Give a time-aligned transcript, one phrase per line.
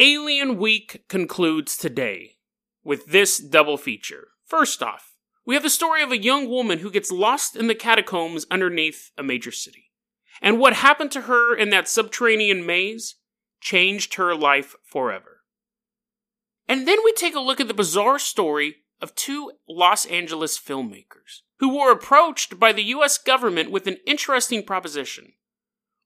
[0.00, 2.36] Alien Week concludes today
[2.82, 4.28] with this double feature.
[4.46, 7.74] First off, we have the story of a young woman who gets lost in the
[7.74, 9.90] catacombs underneath a major city.
[10.40, 13.16] And what happened to her in that subterranean maze
[13.60, 15.42] changed her life forever.
[16.66, 21.42] And then we take a look at the bizarre story of two Los Angeles filmmakers
[21.58, 25.34] who were approached by the US government with an interesting proposition.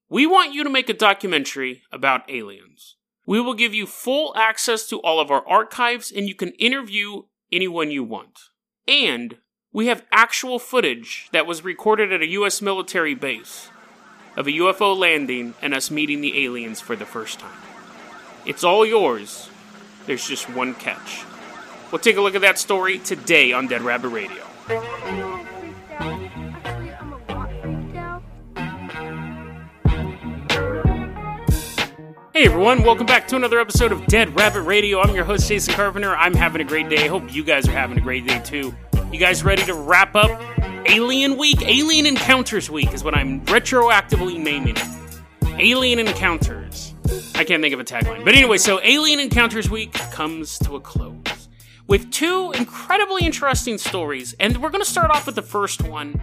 [0.08, 2.96] We want you to make a documentary about aliens.
[3.26, 7.22] We will give you full access to all of our archives and you can interview
[7.50, 8.38] anyone you want.
[8.86, 9.38] And
[9.72, 13.70] we have actual footage that was recorded at a US military base
[14.36, 17.58] of a UFO landing and us meeting the aliens for the first time.
[18.46, 19.48] It's all yours.
[20.06, 21.24] There's just one catch.
[21.90, 24.44] We'll take a look at that story today on Dead Rabbit Radio.
[32.44, 35.00] Hey everyone, welcome back to another episode of Dead Rabbit Radio.
[35.00, 36.14] I'm your host, Jason Carpenter.
[36.14, 37.06] I'm having a great day.
[37.06, 38.74] Hope you guys are having a great day too.
[39.10, 40.42] You guys ready to wrap up
[40.86, 41.62] Alien Week?
[41.62, 44.84] Alien Encounters Week is what I'm retroactively naming it.
[45.58, 46.92] Alien Encounters.
[47.34, 48.26] I can't think of a tagline.
[48.26, 51.48] But anyway, so Alien Encounters Week comes to a close
[51.86, 54.34] with two incredibly interesting stories.
[54.38, 56.22] And we're going to start off with the first one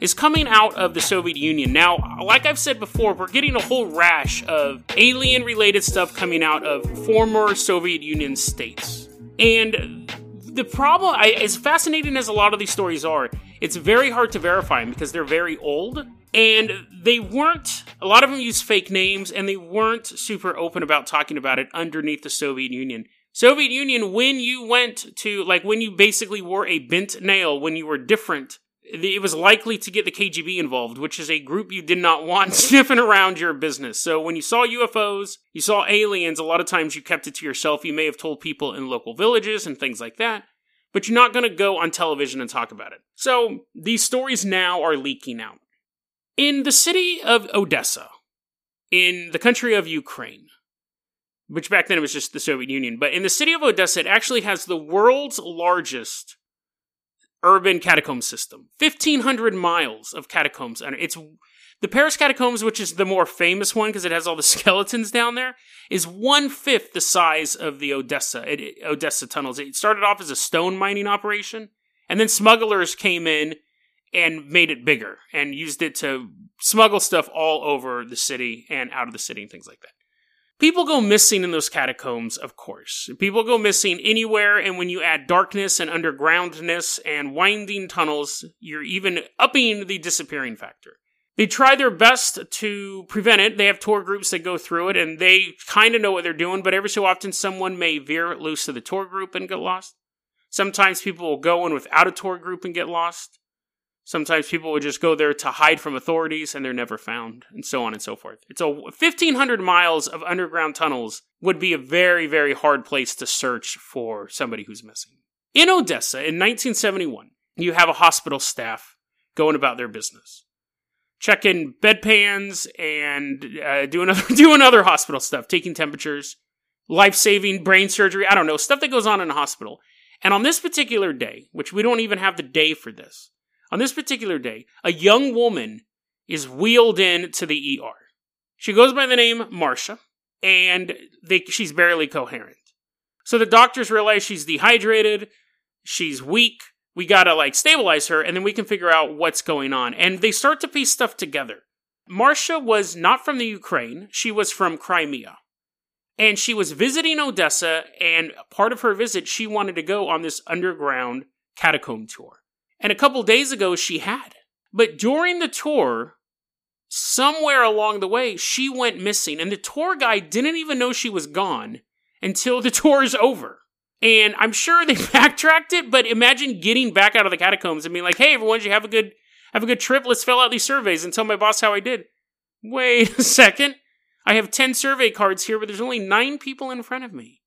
[0.00, 1.72] is coming out of the Soviet Union.
[1.72, 6.42] Now, like I've said before, we're getting a whole rash of alien related stuff coming
[6.42, 9.08] out of former Soviet Union states.
[9.38, 14.10] And the problem, I, as fascinating as a lot of these stories are, it's very
[14.10, 18.40] hard to verify them because they're very old and they weren't a lot of them
[18.40, 22.70] use fake names and they weren't super open about talking about it underneath the Soviet
[22.70, 23.04] Union.
[23.32, 27.76] Soviet Union when you went to like when you basically wore a bent nail when
[27.76, 28.58] you were different
[28.92, 32.26] it was likely to get the KGB involved, which is a group you did not
[32.26, 34.00] want sniffing around your business.
[34.00, 37.34] So when you saw UFOs, you saw aliens, a lot of times you kept it
[37.36, 37.84] to yourself.
[37.84, 40.44] You may have told people in local villages and things like that,
[40.92, 43.00] but you're not going to go on television and talk about it.
[43.14, 45.58] So these stories now are leaking out.
[46.36, 48.08] In the city of Odessa,
[48.90, 50.46] in the country of Ukraine,
[51.48, 54.00] which back then it was just the Soviet Union, but in the city of Odessa,
[54.00, 56.36] it actually has the world's largest
[57.42, 58.68] urban catacomb system.
[58.78, 60.80] 1,500 miles of catacombs.
[60.80, 61.16] And it's
[61.80, 65.10] the Paris catacombs, which is the more famous one because it has all the skeletons
[65.10, 65.56] down there,
[65.90, 69.58] is one fifth the size of the Odessa it, Odessa tunnels.
[69.58, 71.70] It started off as a stone mining operation,
[72.08, 73.54] and then smugglers came in
[74.12, 78.90] and made it bigger and used it to smuggle stuff all over the city and
[78.92, 79.92] out of the city and things like that.
[80.60, 83.08] People go missing in those catacombs, of course.
[83.18, 88.82] People go missing anywhere, and when you add darkness and undergroundness and winding tunnels, you're
[88.82, 90.98] even upping the disappearing factor.
[91.38, 93.56] They try their best to prevent it.
[93.56, 96.34] They have tour groups that go through it, and they kind of know what they're
[96.34, 99.58] doing, but every so often someone may veer loose to the tour group and get
[99.58, 99.96] lost.
[100.50, 103.39] Sometimes people will go in without a tour group and get lost.
[104.10, 107.64] Sometimes people would just go there to hide from authorities and they're never found, and
[107.64, 108.40] so on and so forth.
[108.48, 113.24] It's a 1,500 miles of underground tunnels would be a very, very hard place to
[113.24, 115.12] search for somebody who's missing.
[115.54, 118.96] In Odessa in 1971, you have a hospital staff
[119.36, 120.44] going about their business,
[121.20, 126.34] checking bedpans and uh, doing other doing other hospital stuff, taking temperatures,
[126.88, 128.26] life saving brain surgery.
[128.26, 129.78] I don't know stuff that goes on in a hospital.
[130.20, 133.30] And on this particular day, which we don't even have the day for this,
[133.70, 135.82] on this particular day, a young woman
[136.28, 137.94] is wheeled in to the ER.
[138.56, 139.98] She goes by the name Marcia,
[140.42, 142.56] and they, she's barely coherent.
[143.24, 145.28] So the doctors realize she's dehydrated,
[145.84, 146.60] she's weak,
[146.94, 149.94] we gotta like stabilize her, and then we can figure out what's going on.
[149.94, 151.60] And they start to piece stuff together.
[152.08, 155.38] Marcia was not from the Ukraine, she was from Crimea.
[156.18, 160.22] And she was visiting Odessa, and part of her visit, she wanted to go on
[160.22, 161.24] this underground
[161.56, 162.39] catacomb tour.
[162.80, 164.34] And a couple days ago, she had.
[164.72, 166.16] But during the tour,
[166.88, 169.40] somewhere along the way, she went missing.
[169.40, 171.80] And the tour guide didn't even know she was gone
[172.22, 173.60] until the tour is over.
[174.02, 177.92] And I'm sure they backtracked it, but imagine getting back out of the catacombs and
[177.92, 179.12] being like, hey, everyone, you have a good
[179.52, 180.04] have a good trip?
[180.06, 182.04] Let's fill out these surveys and tell my boss how I did.
[182.62, 183.76] Wait a second.
[184.24, 187.40] I have 10 survey cards here, but there's only nine people in front of me.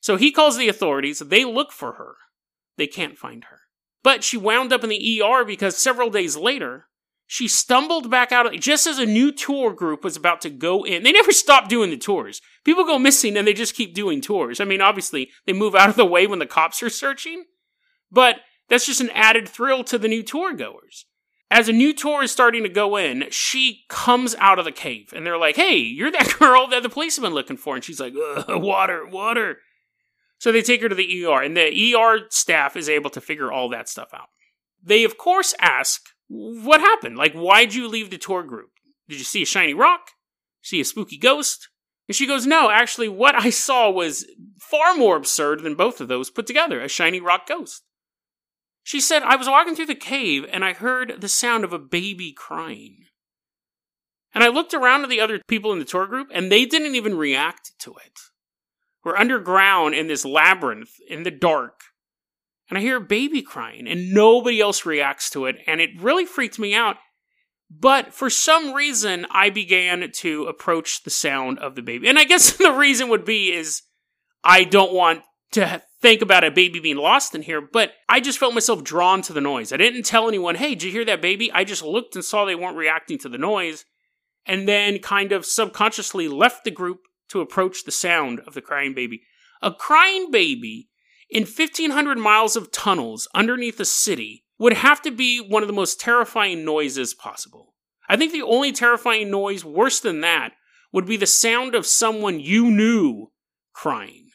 [0.00, 1.18] So he calls the authorities.
[1.18, 2.14] They look for her.
[2.76, 3.61] They can't find her.
[4.02, 6.86] But she wound up in the ER because several days later,
[7.26, 10.84] she stumbled back out of, just as a new tour group was about to go
[10.84, 11.02] in.
[11.02, 12.42] They never stop doing the tours.
[12.64, 14.60] People go missing and they just keep doing tours.
[14.60, 17.44] I mean, obviously, they move out of the way when the cops are searching,
[18.10, 18.36] but
[18.68, 21.06] that's just an added thrill to the new tour goers.
[21.52, 25.12] as a new tour is starting to go in, she comes out of the cave
[25.14, 27.74] and they're like, hey, you're that girl that the police have been looking for.
[27.74, 28.14] And she's like,
[28.48, 29.58] water, water.
[30.42, 33.52] So they take her to the ER, and the ER staff is able to figure
[33.52, 34.26] all that stuff out.
[34.82, 37.16] They, of course, ask, what happened?
[37.16, 38.70] Like, why'd you leave the tour group?
[39.08, 40.10] Did you see a shiny rock?
[40.60, 41.68] See a spooky ghost?
[42.08, 44.26] And she goes, No, actually, what I saw was
[44.58, 47.84] far more absurd than both of those put together a shiny rock ghost.
[48.82, 51.78] She said, I was walking through the cave and I heard the sound of a
[51.78, 53.04] baby crying.
[54.34, 56.96] And I looked around at the other people in the tour group and they didn't
[56.96, 58.18] even react to it.
[59.04, 61.80] We're underground in this labyrinth in the dark.
[62.68, 65.56] And I hear a baby crying and nobody else reacts to it.
[65.66, 66.96] And it really freaked me out.
[67.70, 72.08] But for some reason, I began to approach the sound of the baby.
[72.08, 73.82] And I guess the reason would be is
[74.44, 75.22] I don't want
[75.52, 79.22] to think about a baby being lost in here, but I just felt myself drawn
[79.22, 79.72] to the noise.
[79.72, 81.52] I didn't tell anyone, hey, did you hear that baby?
[81.52, 83.84] I just looked and saw they weren't reacting to the noise,
[84.44, 87.00] and then kind of subconsciously left the group
[87.32, 89.22] to approach the sound of the crying baby.
[89.60, 90.88] A crying baby
[91.30, 95.72] in 1500 miles of tunnels underneath a city would have to be one of the
[95.72, 97.74] most terrifying noises possible.
[98.08, 100.52] I think the only terrifying noise worse than that
[100.92, 103.32] would be the sound of someone you knew
[103.72, 104.28] crying.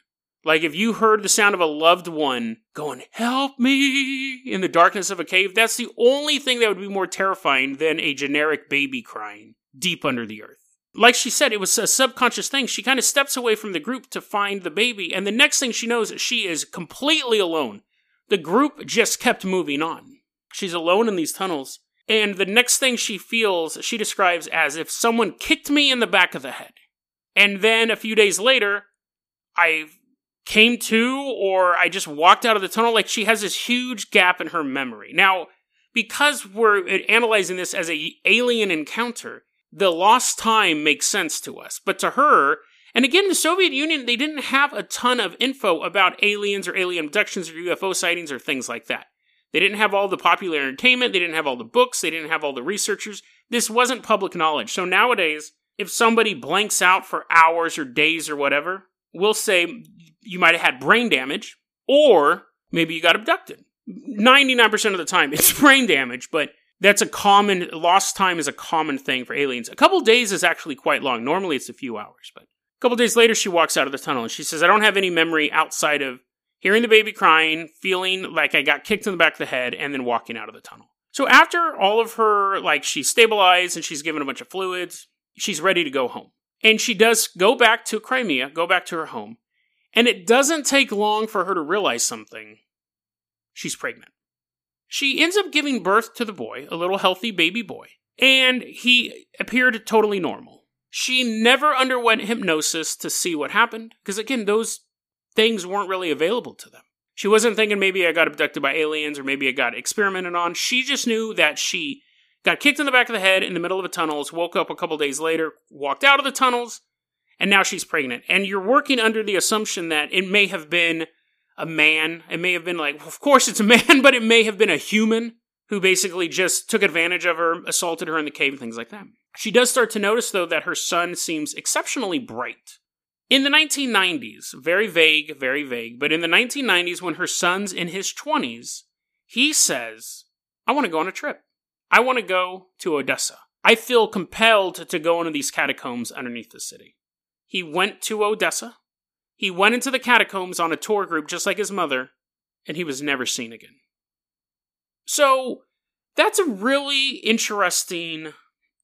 [0.43, 4.67] Like if you heard the sound of a loved one going, help me in the
[4.67, 8.13] darkness of a cave, that's the only thing that would be more terrifying than a
[8.13, 10.66] generic baby crying deep under the earth.
[10.97, 12.65] Like she said, it was a subconscious thing.
[12.65, 15.59] She kind of steps away from the group to find the baby, and the next
[15.59, 17.83] thing she knows, she is completely alone.
[18.29, 20.17] The group just kept moving on.
[20.53, 21.79] She's alone in these tunnels,
[22.09, 26.07] and the next thing she feels, she describes as if someone kicked me in the
[26.07, 26.73] back of the head.
[27.35, 28.85] And then a few days later,
[29.55, 29.85] I
[30.45, 32.93] came to or I just walked out of the tunnel.
[32.93, 35.11] Like she has this huge gap in her memory.
[35.13, 35.47] Now,
[35.93, 41.79] because we're analyzing this as a alien encounter, the lost time makes sense to us.
[41.83, 42.57] But to her,
[42.93, 46.75] and again, the Soviet Union, they didn't have a ton of info about aliens or
[46.75, 49.07] alien abductions or UFO sightings or things like that.
[49.53, 52.29] They didn't have all the popular entertainment, they didn't have all the books, they didn't
[52.29, 53.21] have all the researchers.
[53.49, 54.73] This wasn't public knowledge.
[54.73, 59.83] So nowadays, if somebody blanks out for hours or days or whatever, we'll say
[60.21, 63.63] you might have had brain damage, or maybe you got abducted.
[63.87, 68.53] 99% of the time, it's brain damage, but that's a common, lost time is a
[68.53, 69.69] common thing for aliens.
[69.69, 71.23] A couple days is actually quite long.
[71.23, 73.97] Normally it's a few hours, but a couple days later, she walks out of the
[73.97, 76.19] tunnel and she says, I don't have any memory outside of
[76.59, 79.73] hearing the baby crying, feeling like I got kicked in the back of the head,
[79.73, 80.87] and then walking out of the tunnel.
[81.11, 85.07] So after all of her, like, she's stabilized and she's given a bunch of fluids,
[85.35, 86.31] she's ready to go home.
[86.63, 89.37] And she does go back to Crimea, go back to her home.
[89.93, 92.57] And it doesn't take long for her to realize something.
[93.53, 94.11] She's pregnant.
[94.87, 97.87] She ends up giving birth to the boy, a little healthy baby boy,
[98.17, 100.63] and he appeared totally normal.
[100.89, 104.81] She never underwent hypnosis to see what happened, because again, those
[105.35, 106.81] things weren't really available to them.
[107.13, 110.53] She wasn't thinking maybe I got abducted by aliens or maybe I got experimented on.
[110.53, 112.03] She just knew that she
[112.45, 114.55] got kicked in the back of the head in the middle of the tunnels, woke
[114.55, 116.81] up a couple days later, walked out of the tunnels,
[117.39, 118.23] and now she's pregnant.
[118.29, 121.07] And you're working under the assumption that it may have been
[121.57, 122.23] a man.
[122.29, 124.69] It may have been like, of course it's a man, but it may have been
[124.69, 125.35] a human
[125.69, 128.89] who basically just took advantage of her, assaulted her in the cave, and things like
[128.89, 129.05] that.
[129.35, 132.79] She does start to notice, though, that her son seems exceptionally bright.
[133.29, 137.89] In the 1990s, very vague, very vague, but in the 1990s, when her son's in
[137.89, 138.83] his 20s,
[139.25, 140.23] he says,
[140.65, 141.41] I want to go on a trip.
[141.91, 143.37] I want to go to Odessa.
[143.63, 146.95] I feel compelled to go into these catacombs underneath the city.
[147.45, 148.77] He went to Odessa.
[149.37, 152.09] He went into the catacombs on a tour group just like his mother,
[152.67, 153.75] and he was never seen again.
[155.05, 155.61] So,
[156.17, 158.33] that's a really interesting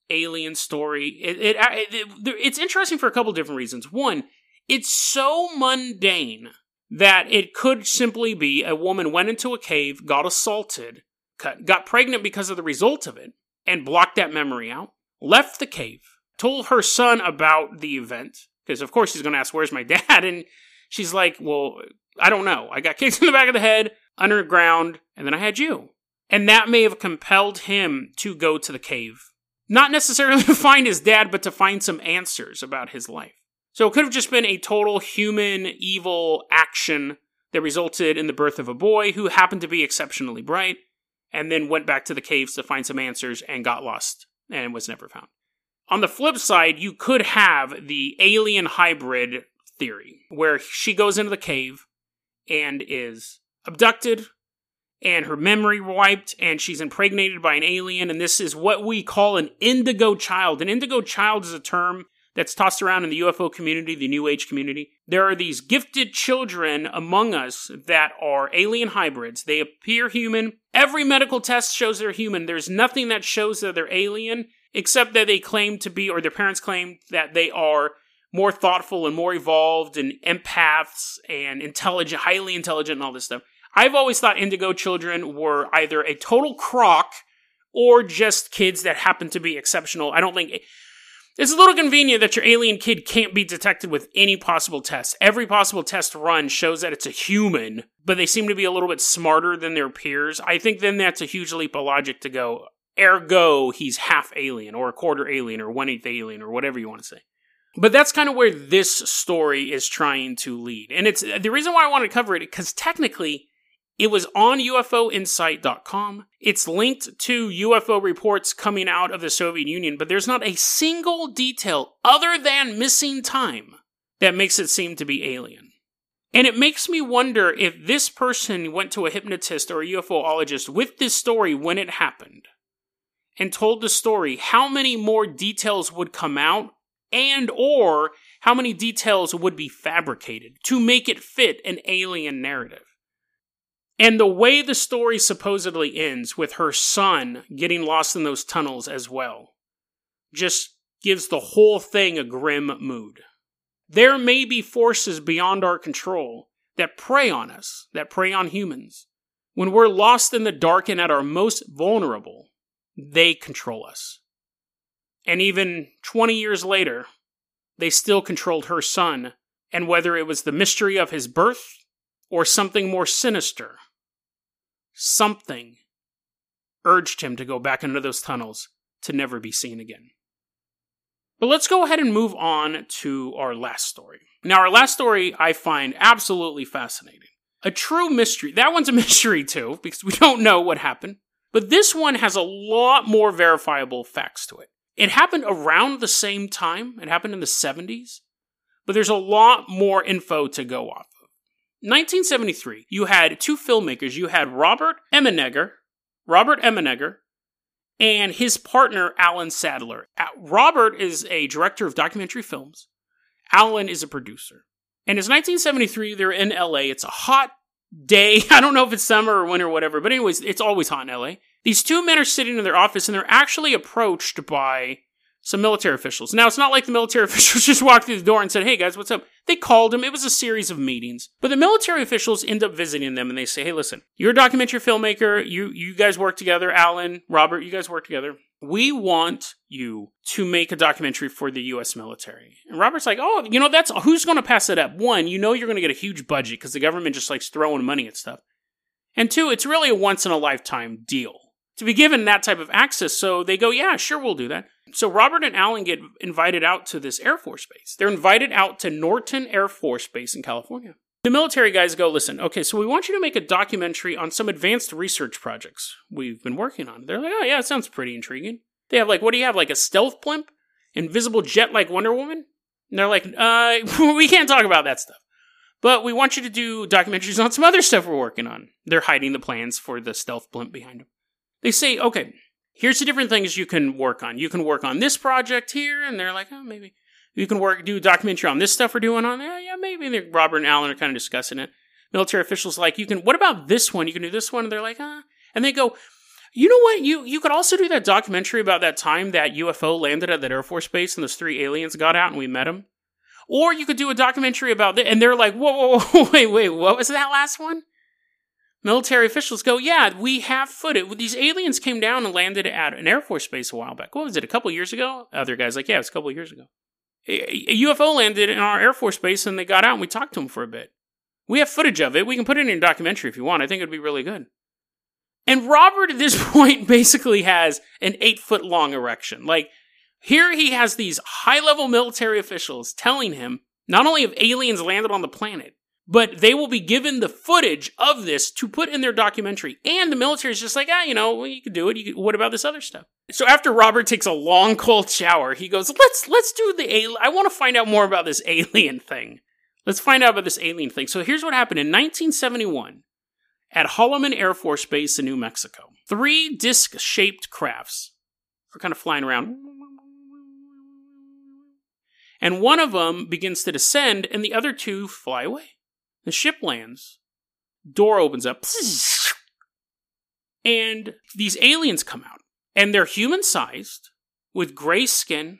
[0.09, 1.07] alien story.
[1.21, 3.91] It, it, it, it's interesting for a couple different reasons.
[3.91, 4.25] One,
[4.69, 6.51] it's so mundane
[6.89, 11.01] that it could simply be a woman went into a cave, got assaulted,
[11.65, 13.33] got pregnant because of the result of it,
[13.65, 16.01] and blocked that memory out, left the cave,
[16.37, 19.83] told her son about the event, because of course he's going to ask, Where's my
[19.83, 20.01] dad?
[20.25, 20.45] And
[20.89, 21.81] she's like, Well,
[22.19, 22.69] I don't know.
[22.71, 25.89] I got kicked in the back of the head, underground, and then I had you.
[26.29, 29.31] And that may have compelled him to go to the cave.
[29.69, 33.33] Not necessarily to find his dad, but to find some answers about his life.
[33.71, 37.17] So it could have just been a total human evil action
[37.51, 40.77] that resulted in the birth of a boy who happened to be exceptionally bright,
[41.31, 44.73] and then went back to the caves to find some answers and got lost and
[44.73, 45.27] was never found.
[45.93, 49.43] On the flip side, you could have the alien hybrid
[49.77, 51.85] theory, where she goes into the cave
[52.49, 54.25] and is abducted
[55.03, 59.03] and her memory wiped, and she's impregnated by an alien, and this is what we
[59.03, 60.63] call an indigo child.
[60.63, 64.27] An indigo child is a term that's tossed around in the UFO community, the New
[64.27, 64.89] Age community.
[65.07, 69.43] There are these gifted children among us that are alien hybrids.
[69.43, 70.53] They appear human.
[70.73, 72.47] Every medical test shows they're human.
[72.47, 76.31] There's nothing that shows that they're alien, except that they claim to be, or their
[76.31, 77.91] parents claim that they are
[78.33, 83.43] more thoughtful and more evolved and empaths and intelligent, highly intelligent, and all this stuff.
[83.75, 87.13] I've always thought indigo children were either a total crock
[87.73, 90.11] or just kids that happen to be exceptional.
[90.11, 90.51] I don't think
[91.37, 95.17] it's a little convenient that your alien kid can't be detected with any possible test.
[95.19, 98.71] Every possible test run shows that it's a human, but they seem to be a
[98.71, 100.39] little bit smarter than their peers.
[100.39, 102.67] I think then that's a huge leap of logic to go,
[102.99, 106.89] ergo, he's half alien, or a quarter alien, or one eighth alien, or whatever you
[106.89, 107.21] want to say.
[107.75, 110.91] But that's kind of where this story is trying to lead.
[110.91, 113.47] And it's the reason why I want to cover it, because technically,
[113.97, 116.25] it was on UFOinsight.com.
[116.39, 120.55] It's linked to UFO reports coming out of the Soviet Union, but there's not a
[120.55, 123.75] single detail other than missing time
[124.19, 125.71] that makes it seem to be alien.
[126.33, 130.69] And it makes me wonder if this person went to a hypnotist or a UFOologist
[130.69, 132.47] with this story when it happened
[133.37, 136.71] and told the story, how many more details would come out
[137.11, 138.11] and or
[138.41, 142.83] how many details would be fabricated to make it fit an alien narrative.
[143.99, 148.87] And the way the story supposedly ends with her son getting lost in those tunnels
[148.87, 149.53] as well
[150.33, 153.19] just gives the whole thing a grim mood.
[153.87, 159.07] There may be forces beyond our control that prey on us, that prey on humans.
[159.53, 162.47] When we're lost in the dark and at our most vulnerable,
[162.97, 164.19] they control us.
[165.25, 167.05] And even 20 years later,
[167.77, 169.33] they still controlled her son,
[169.71, 171.77] and whether it was the mystery of his birth
[172.29, 173.77] or something more sinister,
[174.93, 175.77] something
[176.85, 178.69] urged him to go back into those tunnels
[179.01, 180.09] to never be seen again.
[181.39, 184.21] But let's go ahead and move on to our last story.
[184.43, 187.29] Now, our last story I find absolutely fascinating.
[187.63, 188.51] A true mystery.
[188.51, 191.17] That one's a mystery too, because we don't know what happened.
[191.53, 194.69] But this one has a lot more verifiable facts to it.
[194.97, 198.19] It happened around the same time, it happened in the 70s,
[198.85, 201.07] but there's a lot more info to go off.
[201.21, 201.29] of.
[201.81, 204.15] 1973, you had two filmmakers.
[204.15, 205.71] You had Robert Emenegger,
[206.27, 207.17] Robert Emenegger,
[207.99, 210.07] and his partner Alan Sadler.
[210.17, 212.87] Uh, Robert is a director of documentary films.
[213.51, 214.65] Alan is a producer.
[215.05, 216.15] And it's 1973.
[216.15, 216.89] They're in LA.
[216.89, 217.51] It's a hot
[218.05, 218.43] day.
[218.49, 221.07] I don't know if it's summer or winter or whatever, but anyways, it's always hot
[221.07, 221.33] in LA.
[221.63, 224.99] These two men are sitting in their office and they're actually approached by
[225.41, 226.33] some military officials.
[226.33, 228.77] Now, it's not like the military officials just walked through the door and said, Hey
[228.77, 229.25] guys, what's up?
[229.45, 230.03] They called them.
[230.03, 231.29] It was a series of meetings.
[231.41, 234.35] But the military officials end up visiting them and they say, Hey, listen, you're a
[234.35, 235.45] documentary filmmaker.
[235.45, 236.71] You, you guys work together.
[236.71, 238.37] Alan, Robert, you guys work together.
[238.63, 241.95] We want you to make a documentary for the U.S.
[241.95, 242.57] military.
[242.69, 244.95] And Robert's like, Oh, you know, that's who's going to pass it up?
[244.95, 247.49] One, you know, you're going to get a huge budget because the government just likes
[247.49, 248.39] throwing money at stuff.
[249.15, 251.33] And two, it's really a once in a lifetime deal
[251.77, 253.13] to be given that type of access.
[253.13, 254.65] So they go, Yeah, sure, we'll do that.
[254.93, 257.95] So Robert and Alan get invited out to this Air Force base.
[257.97, 260.95] They're invited out to Norton Air Force Base in California.
[261.23, 264.29] The military guys go, listen, okay, so we want you to make a documentary on
[264.29, 267.05] some advanced research projects we've been working on.
[267.05, 268.59] They're like, oh, yeah, it sounds pretty intriguing.
[268.89, 270.51] They have, like, what do you have, like a stealth blimp?
[270.93, 272.45] Invisible jet like Wonder Woman?
[272.89, 275.15] And they're like, uh, we can't talk about that stuff.
[275.81, 278.69] But we want you to do documentaries on some other stuff we're working on.
[278.85, 281.07] They're hiding the plans for the stealth blimp behind them.
[281.61, 282.33] They say, okay,
[282.73, 284.37] here's the different things you can work on.
[284.37, 286.95] You can work on this project here, and they're like, oh, maybe
[287.35, 289.59] you can work do a documentary on this stuff we're doing on there.
[289.59, 290.19] Yeah, maybe.
[290.29, 291.69] Robert and Alan are kind of discussing it.
[292.11, 293.19] Military officials like, you can.
[293.19, 294.07] What about this one?
[294.07, 294.65] You can do this one.
[294.65, 295.23] And they're like, ah.
[295.55, 295.95] And they go,
[296.53, 297.01] you know what?
[297.01, 300.51] You you could also do that documentary about that time that UFO landed at that
[300.51, 302.85] Air Force base and those three aliens got out and we met them.
[303.47, 305.07] Or you could do a documentary about that.
[305.07, 307.83] And they're like, whoa, whoa, whoa, wait, wait, what was that last one?
[308.83, 311.17] military officials go, yeah, we have footage.
[311.17, 314.13] These aliens came down and landed at an Air Force base a while back.
[314.13, 315.27] What was it, a couple years ago?
[315.33, 316.65] Other guys like, yeah, it was a couple years ago.
[317.27, 320.33] A UFO landed in our Air Force base and they got out and we talked
[320.33, 320.91] to them for a bit.
[321.47, 322.27] We have footage of it.
[322.27, 323.63] We can put it in a documentary if you want.
[323.63, 324.47] I think it'd be really good.
[325.45, 329.45] And Robert at this point basically has an eight foot long erection.
[329.45, 329.69] Like,
[330.19, 335.11] here he has these high level military officials telling him not only have aliens landed
[335.11, 335.75] on the planet,
[336.07, 339.77] but they will be given the footage of this to put in their documentary.
[339.85, 342.17] And the military is just like, ah, you know, well, you could do it.
[342.17, 343.05] What about this other stuff?
[343.31, 347.17] So after Robert takes a long cold shower, he goes, let's let's do the.
[347.21, 349.39] I want to find out more about this alien thing.
[349.85, 351.07] Let's find out about this alien thing.
[351.07, 353.03] So here's what happened in 1971.
[353.71, 355.83] at Holloman Air Force Base in New Mexico.
[356.07, 358.11] Three disc shaped crafts
[358.75, 359.55] are kind of flying around.
[362.41, 365.63] And one of them begins to descend, and the other two fly away.
[366.25, 367.19] The ship lands.
[367.91, 368.65] Door opens up.
[370.65, 372.39] And these aliens come out.
[372.75, 374.09] And they're human sized,
[374.53, 375.59] with gray skin.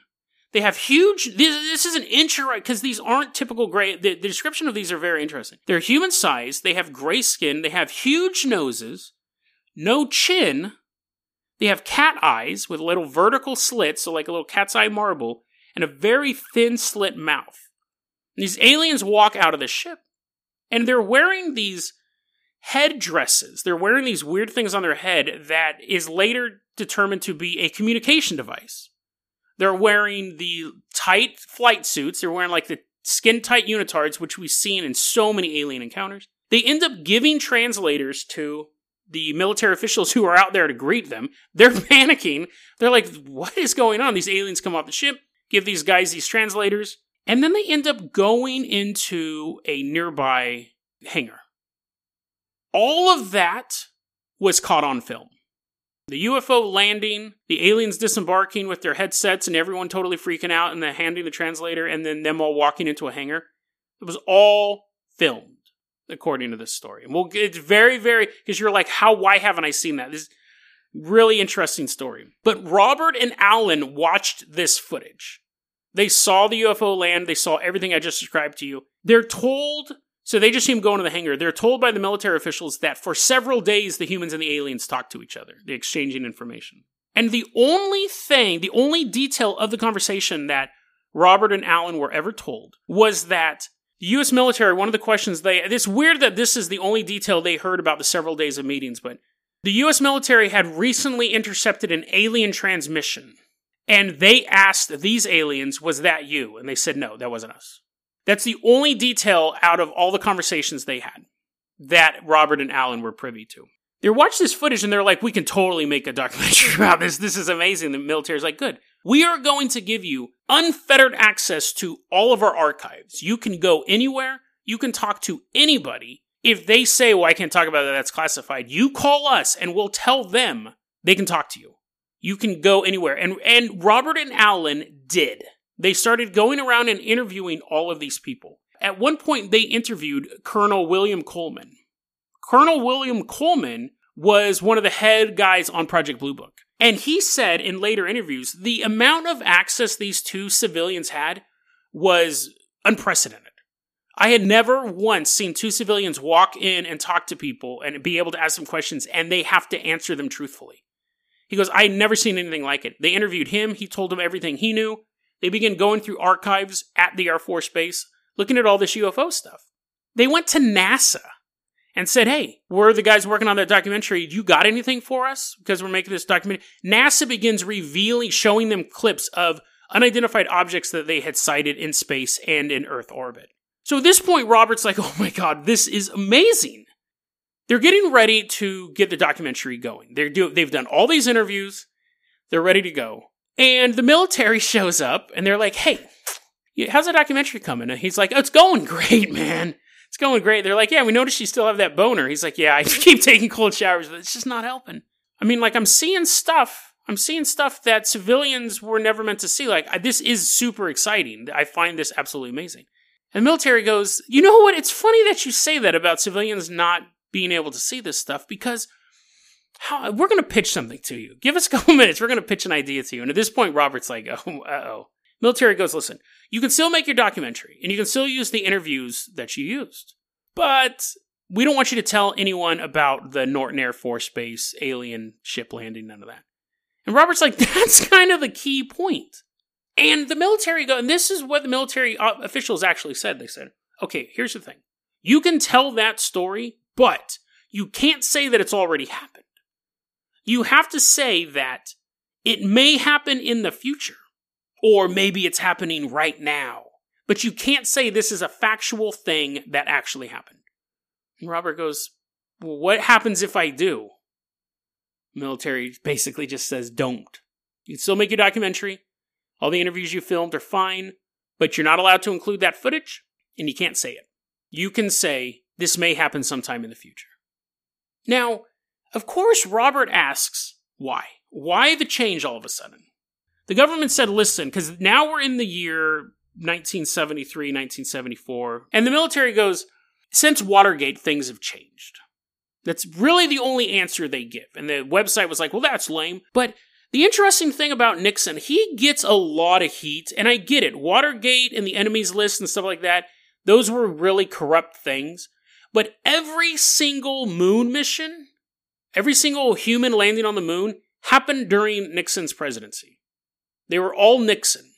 [0.54, 1.36] They have huge.
[1.36, 3.96] This, this is an inch because these aren't typical gray.
[3.96, 5.60] The, the description of these are very interesting.
[5.68, 6.64] They're human sized.
[6.64, 7.64] They have gray skin.
[7.64, 9.14] They have huge noses,
[9.76, 10.74] no chin.
[11.60, 15.44] They have cat eyes with little vertical slits, so like a little cat's eye marble,
[15.76, 17.70] and a very thin slit mouth.
[18.36, 20.00] These aliens walk out of the ship,
[20.74, 21.94] and they're wearing these
[22.62, 23.62] headdresses.
[23.62, 27.70] They're wearing these weird things on their head that is later determined to be a
[27.70, 28.90] communication device.
[29.60, 32.22] They're wearing the tight flight suits.
[32.22, 36.28] They're wearing like the skin tight unitards, which we've seen in so many alien encounters.
[36.50, 38.70] They end up giving translators to
[39.08, 41.30] the military officials who are out there to greet them.
[41.54, 42.48] They're panicking.
[42.80, 44.16] They're like, what is going on?
[44.16, 45.18] These aliens come off the ship,
[45.52, 50.68] give these guys these translators, and then they end up going into a nearby
[51.06, 51.40] hangar.
[52.74, 53.86] All of that
[54.40, 55.30] was caught on film.
[56.10, 60.84] The UFO landing, the aliens disembarking with their headsets and everyone totally freaking out and
[60.84, 63.44] then handing the translator and then them all walking into a hangar.
[64.02, 64.88] It was all
[65.18, 65.58] filmed,
[66.10, 67.06] according to this story.
[67.06, 70.12] And we'll it's very, very because you're like, how why haven't I seen that?
[70.12, 70.28] This
[70.94, 72.28] really interesting story.
[72.44, 75.40] But Robert and Alan watched this footage.
[75.94, 78.84] They saw the UFO land, they saw everything I just described to you.
[79.04, 81.36] They're told so they just see him into the hangar.
[81.36, 84.88] They're told by the military officials that for several days the humans and the aliens
[84.88, 86.86] talk to each other, They're exchanging information.
[87.16, 90.70] And the only thing, the only detail of the conversation that
[91.14, 93.68] Robert and Alan were ever told was that
[94.00, 97.04] the US military, one of the questions they, it's weird that this is the only
[97.04, 99.20] detail they heard about the several days of meetings, but
[99.64, 103.36] the US military had recently intercepted an alien transmission.
[103.88, 106.58] And they asked these aliens, was that you?
[106.58, 107.82] And they said, no, that wasn't us.
[108.26, 111.26] That's the only detail out of all the conversations they had
[111.80, 113.66] that Robert and Alan were privy to.
[114.02, 117.18] They watch this footage and they're like, we can totally make a documentary about this.
[117.18, 117.92] This is amazing.
[117.92, 118.80] The military's like, good.
[119.06, 123.22] We are going to give you unfettered access to all of our archives.
[123.22, 124.42] You can go anywhere.
[124.66, 126.24] You can talk to anybody.
[126.44, 129.74] If they say, well, I can't talk about that, that's classified, you call us and
[129.74, 131.76] we'll tell them they can talk to you.
[132.24, 133.16] You can go anywhere.
[133.16, 135.44] And, and Robert and Alan did.
[135.78, 138.62] They started going around and interviewing all of these people.
[138.80, 141.74] At one point, they interviewed Colonel William Coleman.
[142.42, 146.62] Colonel William Coleman was one of the head guys on Project Blue Book.
[146.80, 151.44] And he said in later interviews the amount of access these two civilians had
[151.92, 152.54] was
[152.86, 153.48] unprecedented.
[154.18, 158.18] I had never once seen two civilians walk in and talk to people and be
[158.18, 160.83] able to ask them questions and they have to answer them truthfully.
[161.54, 162.96] He goes, I had never seen anything like it.
[163.00, 163.76] They interviewed him.
[163.76, 165.04] He told them everything he knew.
[165.40, 168.08] They began going through archives at the Air Force Base,
[168.40, 169.62] looking at all this UFO stuff.
[170.16, 171.22] They went to NASA
[171.96, 174.28] and said, Hey, we're the guys working on that documentary.
[174.28, 175.56] You got anything for us?
[175.60, 176.66] Because we're making this documentary.
[176.84, 179.62] NASA begins revealing, showing them clips of
[179.92, 183.50] unidentified objects that they had sighted in space and in Earth orbit.
[183.84, 186.86] So at this point, Robert's like, Oh my God, this is amazing.
[187.68, 190.14] They're getting ready to get the documentary going.
[190.16, 191.88] They're do- they've done all these interviews.
[192.50, 193.26] They're ready to go.
[193.58, 196.00] And the military shows up and they're like, hey,
[196.90, 197.90] how's the documentary coming?
[197.90, 199.76] And he's like, oh, it's going great, man.
[200.08, 200.64] It's going great.
[200.64, 202.28] They're like, yeah, we noticed you still have that boner.
[202.28, 205.02] He's like, yeah, I keep taking cold showers, but it's just not helping.
[205.42, 206.94] I mean, like, I'm seeing stuff.
[207.08, 209.68] I'm seeing stuff that civilians were never meant to see.
[209.68, 211.48] Like, this is super exciting.
[211.54, 212.86] I find this absolutely amazing.
[213.34, 214.76] And the military goes, you know what?
[214.76, 217.02] It's funny that you say that about civilians not
[217.34, 218.88] being able to see this stuff because
[219.80, 221.36] how, we're going to pitch something to you.
[221.42, 222.22] Give us a couple minutes.
[222.22, 223.22] We're going to pitch an idea to you.
[223.22, 225.08] And at this point, Robert's like, oh, oh.
[225.42, 226.20] Military goes, listen,
[226.52, 229.66] you can still make your documentary and you can still use the interviews that you
[229.66, 230.14] used,
[230.56, 231.06] but
[231.50, 235.74] we don't want you to tell anyone about the Norton Air Force Base alien ship
[235.74, 236.44] landing, none of that.
[237.06, 239.36] And Robert's like, that's kind of the key point.
[239.98, 243.38] And the military go, and this is what the military officials actually said.
[243.38, 244.78] They said, okay, here's the thing.
[245.22, 247.38] You can tell that story, but
[247.72, 249.44] you can't say that it's already happened
[250.44, 251.94] you have to say that
[252.44, 254.18] it may happen in the future,
[254.82, 256.84] or maybe it's happening right now.
[257.26, 260.60] But you can't say this is a factual thing that actually happened.
[261.40, 262.10] And Robert goes,
[262.62, 264.10] well, What happens if I do?
[265.34, 267.40] Military basically just says, Don't.
[267.86, 269.00] You can still make your documentary.
[269.62, 271.14] All the interviews you filmed are fine,
[271.60, 273.24] but you're not allowed to include that footage,
[273.58, 274.28] and you can't say it.
[274.70, 277.28] You can say, This may happen sometime in the future.
[278.28, 278.62] Now,
[279.14, 281.26] of course, Robert asks why.
[281.50, 283.04] Why the change all of a sudden?
[283.68, 289.54] The government said, listen, because now we're in the year 1973, 1974, and the military
[289.54, 289.86] goes,
[290.32, 292.20] since Watergate, things have changed.
[292.84, 294.68] That's really the only answer they give.
[294.76, 296.42] And the website was like, well, that's lame.
[296.54, 296.74] But
[297.12, 301.00] the interesting thing about Nixon, he gets a lot of heat, and I get it.
[301.00, 303.26] Watergate and the enemies list and stuff like that,
[303.66, 305.48] those were really corrupt things.
[305.94, 308.48] But every single moon mission,
[309.14, 313.20] every single human landing on the moon happened during Nixon's presidency.
[313.90, 314.92] They were all Nixon.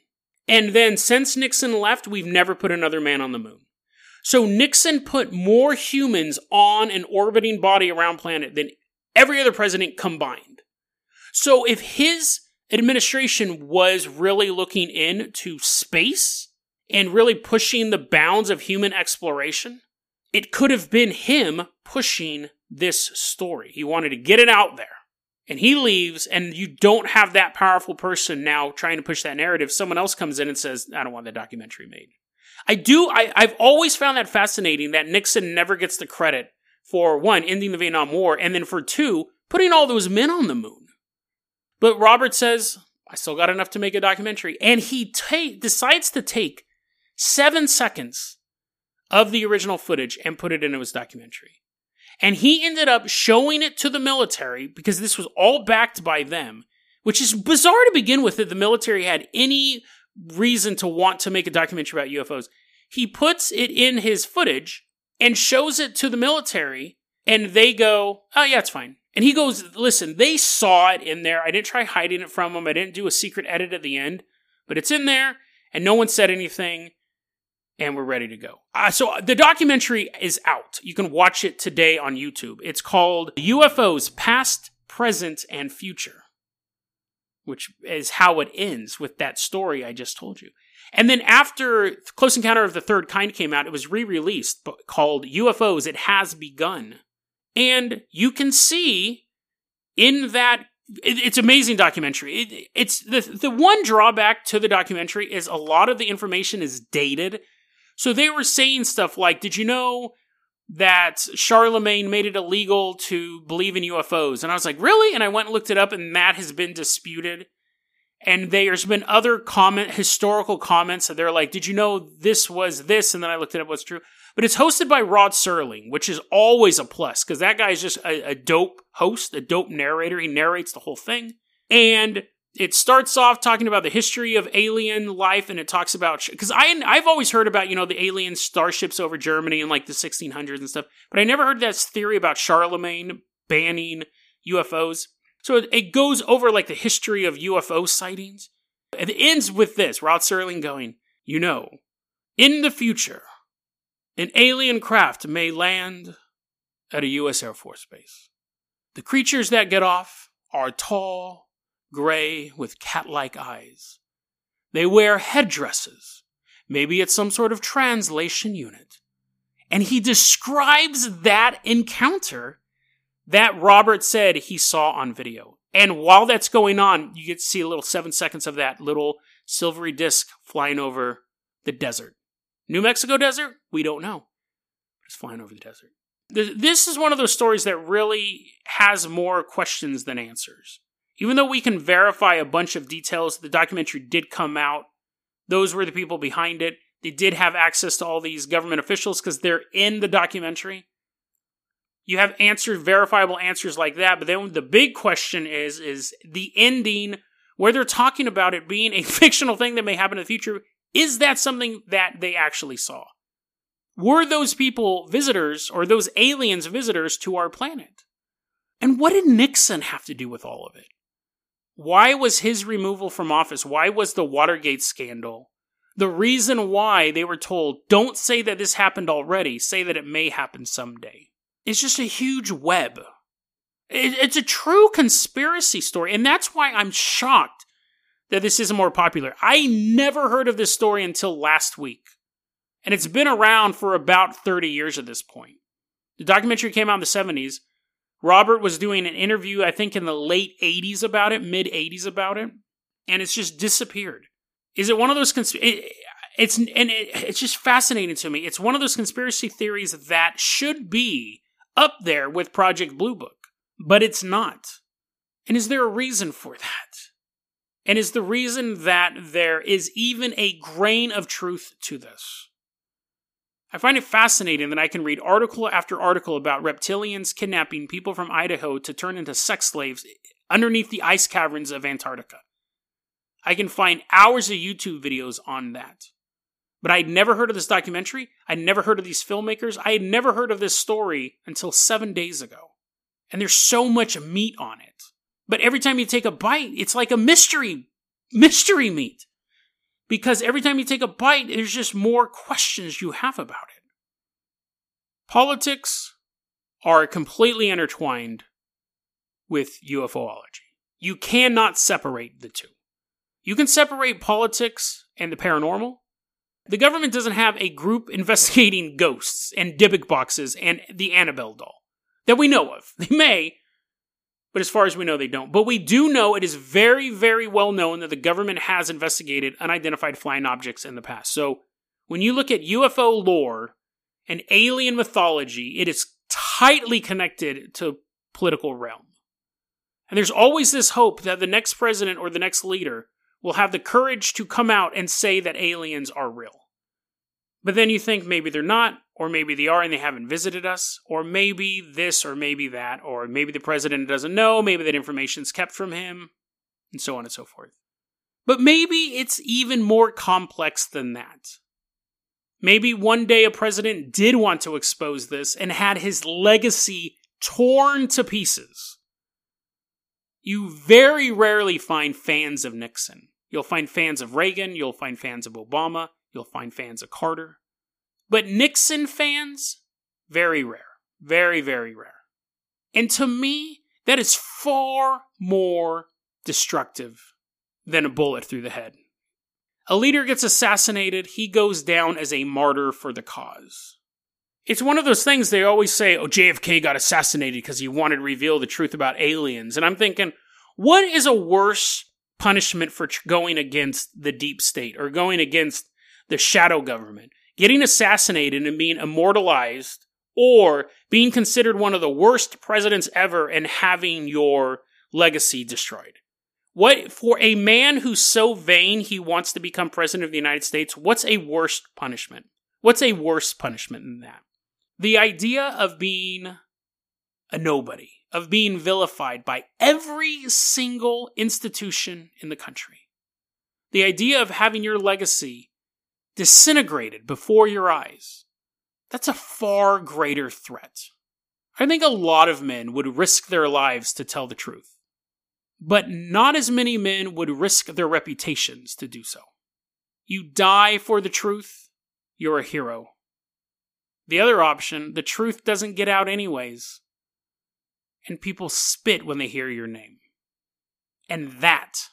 [0.48, 3.60] And then since Nixon left, we've never put another man on the moon.
[4.24, 8.70] So Nixon put more humans on an orbiting body around planet than
[9.16, 10.62] every other president combined.
[11.32, 12.40] So if his
[12.72, 16.50] administration was really looking into space
[16.90, 19.82] and really pushing the bounds of human exploration,
[20.36, 23.72] it could have been him pushing this story.
[23.74, 24.88] He wanted to get it out there.
[25.48, 29.38] And he leaves, and you don't have that powerful person now trying to push that
[29.38, 29.72] narrative.
[29.72, 32.10] Someone else comes in and says, I don't want that documentary made.
[32.68, 36.52] I do, I, I've always found that fascinating that Nixon never gets the credit
[36.84, 40.48] for one, ending the Vietnam War, and then for two, putting all those men on
[40.48, 40.88] the moon.
[41.80, 42.78] But Robert says,
[43.10, 44.60] I still got enough to make a documentary.
[44.60, 46.66] And he ta- decides to take
[47.16, 48.35] seven seconds
[49.12, 51.62] of the original footage and put it into his documentary.
[52.22, 56.24] And he ended up showing it to the military because this was all backed by
[56.24, 56.64] them,
[57.04, 59.84] which is bizarre to begin with that the military had any
[60.34, 62.46] reason to want to make a documentary about UFOs.
[62.90, 64.86] He puts it in his footage
[65.20, 68.98] and shows it to the military, and they go, Oh, yeah, it's fine.
[69.14, 71.42] And he goes, Listen, they saw it in there.
[71.42, 72.68] I didn't try hiding it from them.
[72.68, 74.24] I didn't do a secret edit at the end,
[74.68, 75.38] but it's in there,
[75.74, 76.92] and no one said anything
[77.80, 78.62] and we're ready to go.
[78.74, 80.80] Uh, so uh, the documentary is out.
[80.82, 82.58] You can watch it today on YouTube.
[82.64, 86.24] It's called UFOs Past, Present, and Future,
[87.44, 90.50] which is how it ends with that story I just told you.
[90.94, 94.68] And then after Close Encounter of the Third Kind came out, it was re released
[94.88, 97.00] called UFOs It Has Begun.
[97.56, 99.26] And you can see
[99.96, 100.66] in that
[101.04, 102.42] it's amazing documentary.
[102.42, 106.62] It, it's the the one drawback to the documentary is a lot of the information
[106.62, 107.42] is dated
[107.96, 110.12] so they were saying stuff like, Did you know
[110.70, 114.44] that Charlemagne made it illegal to believe in UFOs?
[114.44, 115.14] And I was like, Really?
[115.16, 117.48] And I went and looked it up, and that has been disputed.
[118.26, 122.86] And there's been other comment, historical comments that they're like, Did you know this was
[122.86, 123.14] this?
[123.14, 124.02] And then I looked it up what's true.
[124.36, 127.82] But it's hosted by Rod Serling, which is always a plus because that guy is
[127.82, 130.20] just a, a dope host, a dope narrator.
[130.20, 131.34] He narrates the whole thing.
[131.70, 132.24] And
[132.56, 136.52] it starts off talking about the history of alien life and it talks about because
[136.52, 139.94] I I've always heard about you know the alien starships over Germany in like the
[139.94, 144.04] 1600s and stuff, but I never heard that theory about Charlemagne banning
[144.50, 145.08] UFOs.
[145.44, 148.50] So it, it goes over like the history of UFO sightings.
[148.98, 151.70] It ends with this: Rod Serling going, you know,
[152.38, 153.24] in the future,
[154.18, 156.16] an alien craft may land
[156.92, 157.44] at a U.S.
[157.44, 158.30] Air Force base.
[158.96, 161.45] The creatures that get off are tall
[161.94, 164.00] gray with cat like eyes.
[164.74, 166.24] They wear headdresses.
[166.68, 168.98] Maybe it's some sort of translation unit.
[169.72, 172.60] And he describes that encounter
[173.28, 175.58] that Robert said he saw on video.
[175.74, 178.80] And while that's going on, you get to see a little seven seconds of that
[178.80, 181.24] little silvery disc flying over
[181.66, 182.16] the desert.
[182.68, 183.56] New Mexico desert?
[183.72, 184.28] We don't know.
[185.06, 185.92] It's flying over the desert.
[186.30, 190.80] This is one of those stories that really has more questions than answers.
[191.20, 194.86] Even though we can verify a bunch of details, the documentary did come out.
[195.48, 196.76] Those were the people behind it.
[197.04, 200.86] They did have access to all these government officials because they're in the documentary.
[202.06, 206.52] You have answers, verifiable answers like that, but then the big question is is the
[206.56, 207.18] ending
[207.58, 210.62] where they're talking about it being a fictional thing that may happen in the future.
[210.94, 213.06] Is that something that they actually saw?
[213.98, 218.04] Were those people visitors or those aliens visitors to our planet?
[218.82, 220.88] And what did Nixon have to do with all of it?
[221.76, 223.66] Why was his removal from office?
[223.66, 225.52] Why was the Watergate scandal?
[225.98, 230.06] The reason why they were told, don't say that this happened already, say that it
[230.06, 231.30] may happen someday.
[231.66, 233.00] It's just a huge web.
[233.90, 237.66] it's a true conspiracy story, and that's why I'm shocked
[238.30, 239.36] that this isn't more popular.
[239.42, 242.06] I never heard of this story until last week,
[242.84, 245.58] and it's been around for about 30 years at this point.
[246.18, 247.56] The documentary came out in the 70s.
[248.22, 252.06] Robert was doing an interview, I think in the late 80s about it, mid 80s
[252.06, 252.52] about it,
[253.08, 254.26] and it's just disappeared.
[254.76, 255.92] Is it one of those cons- it,
[256.38, 258.40] it's and it, it's just fascinating to me.
[258.40, 261.42] It's one of those conspiracy theories that should be
[261.78, 263.48] up there with Project Blue Book,
[263.80, 264.68] but it's not.
[265.48, 266.98] And is there a reason for that?
[267.86, 272.50] And is the reason that there is even a grain of truth to this?
[273.76, 278.14] I find it fascinating that I can read article after article about reptilians kidnapping people
[278.14, 280.06] from Idaho to turn into sex slaves
[280.50, 282.38] underneath the ice caverns of Antarctica.
[283.44, 286.06] I can find hours of YouTube videos on that.
[286.82, 288.30] But I'd never heard of this documentary.
[288.48, 289.78] I'd never heard of these filmmakers.
[289.84, 292.70] I had never heard of this story until seven days ago.
[293.30, 295.04] And there's so much meat on it.
[295.50, 297.90] But every time you take a bite, it's like a mystery,
[298.32, 299.25] mystery meat.
[300.08, 303.84] Because every time you take a bite, there's just more questions you have about it.
[305.28, 306.14] Politics
[306.84, 308.44] are completely intertwined
[309.50, 310.62] with UFOlogy.
[311.00, 312.68] You cannot separate the two.
[313.44, 315.98] You can separate politics and the paranormal.
[316.68, 321.82] The government doesn't have a group investigating ghosts and Dybbuk boxes and the Annabelle doll
[322.28, 322.94] that we know of.
[322.98, 323.56] They may,
[324.56, 325.52] but as far as we know, they don't.
[325.52, 329.54] But we do know it is very, very well known that the government has investigated
[329.60, 331.34] unidentified flying objects in the past.
[331.34, 331.64] So
[332.08, 333.76] when you look at UFO lore
[334.30, 337.98] and alien mythology, it is tightly connected to
[338.34, 339.08] political realm.
[340.10, 343.08] And there's always this hope that the next president or the next leader
[343.42, 346.62] will have the courage to come out and say that aliens are real.
[347.66, 350.68] But then you think maybe they're not, or maybe they are and they haven't visited
[350.68, 354.94] us, or maybe this or maybe that, or maybe the president doesn't know, maybe that
[354.94, 356.30] information's kept from him,
[356.94, 357.72] and so on and so forth.
[358.46, 361.58] But maybe it's even more complex than that.
[362.62, 368.08] Maybe one day a president did want to expose this and had his legacy torn
[368.10, 369.00] to pieces.
[370.44, 373.30] You very rarely find fans of Nixon.
[373.50, 377.58] You'll find fans of Reagan, you'll find fans of Obama, you'll find fans of Carter.
[378.30, 379.82] But Nixon fans,
[380.30, 380.82] very rare.
[381.22, 382.14] Very, very rare.
[382.94, 386.08] And to me, that is far more
[386.44, 387.34] destructive
[387.86, 388.96] than a bullet through the head.
[389.88, 393.98] A leader gets assassinated, he goes down as a martyr for the cause.
[394.66, 398.16] It's one of those things they always say, oh, JFK got assassinated because he wanted
[398.16, 399.78] to reveal the truth about aliens.
[399.78, 400.32] And I'm thinking,
[400.76, 402.06] what is a worse
[402.40, 405.86] punishment for going against the deep state or going against
[406.30, 407.32] the shadow government?
[407.58, 413.68] getting assassinated and being immortalized, or being considered one of the worst presidents ever and
[413.68, 414.82] having your
[415.14, 416.20] legacy destroyed.
[416.74, 420.66] What for a man who's so vain he wants to become president of the United
[420.66, 422.48] States, what's a worse punishment?
[422.82, 424.42] What's a worse punishment than that?
[425.00, 426.58] The idea of being
[427.52, 433.00] a nobody, of being vilified by every single institution in the country.
[433.92, 435.72] The idea of having your legacy
[436.36, 438.46] disintegrated before your eyes.
[439.10, 441.00] That's a far greater threat.
[441.80, 444.96] I think a lot of men would risk their lives to tell the truth.
[445.80, 449.42] But not as many men would risk their reputations to do so.
[450.26, 451.90] You die for the truth,
[452.38, 453.10] you're a hero.
[454.28, 457.02] The other option, the truth doesn't get out anyways.
[458.28, 460.18] And people spit when they hear your name.
[461.30, 462.10] And that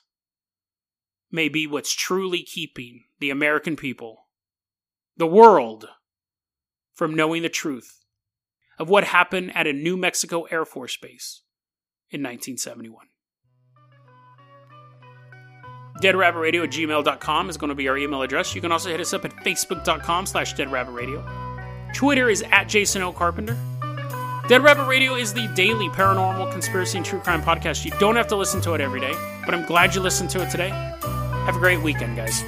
[1.32, 4.26] may be what's truly keeping the American people,
[5.16, 5.86] the world,
[6.92, 8.04] from knowing the truth
[8.78, 11.42] of what happened at a New Mexico Air Force Base
[12.10, 13.06] in 1971.
[16.02, 18.54] DeadRabbitRadio at gmail.com is going to be our email address.
[18.54, 21.94] You can also hit us up at facebook.com slash deadrabbitradio.
[21.94, 23.12] Twitter is at Jason O.
[23.12, 23.56] Carpenter.
[24.48, 27.84] Dead Rabbit Radio is the daily paranormal, conspiracy, and true crime podcast.
[27.84, 29.14] You don't have to listen to it every day,
[29.44, 30.70] but I'm glad you listened to it today.
[31.46, 32.44] Have a great weekend, guys.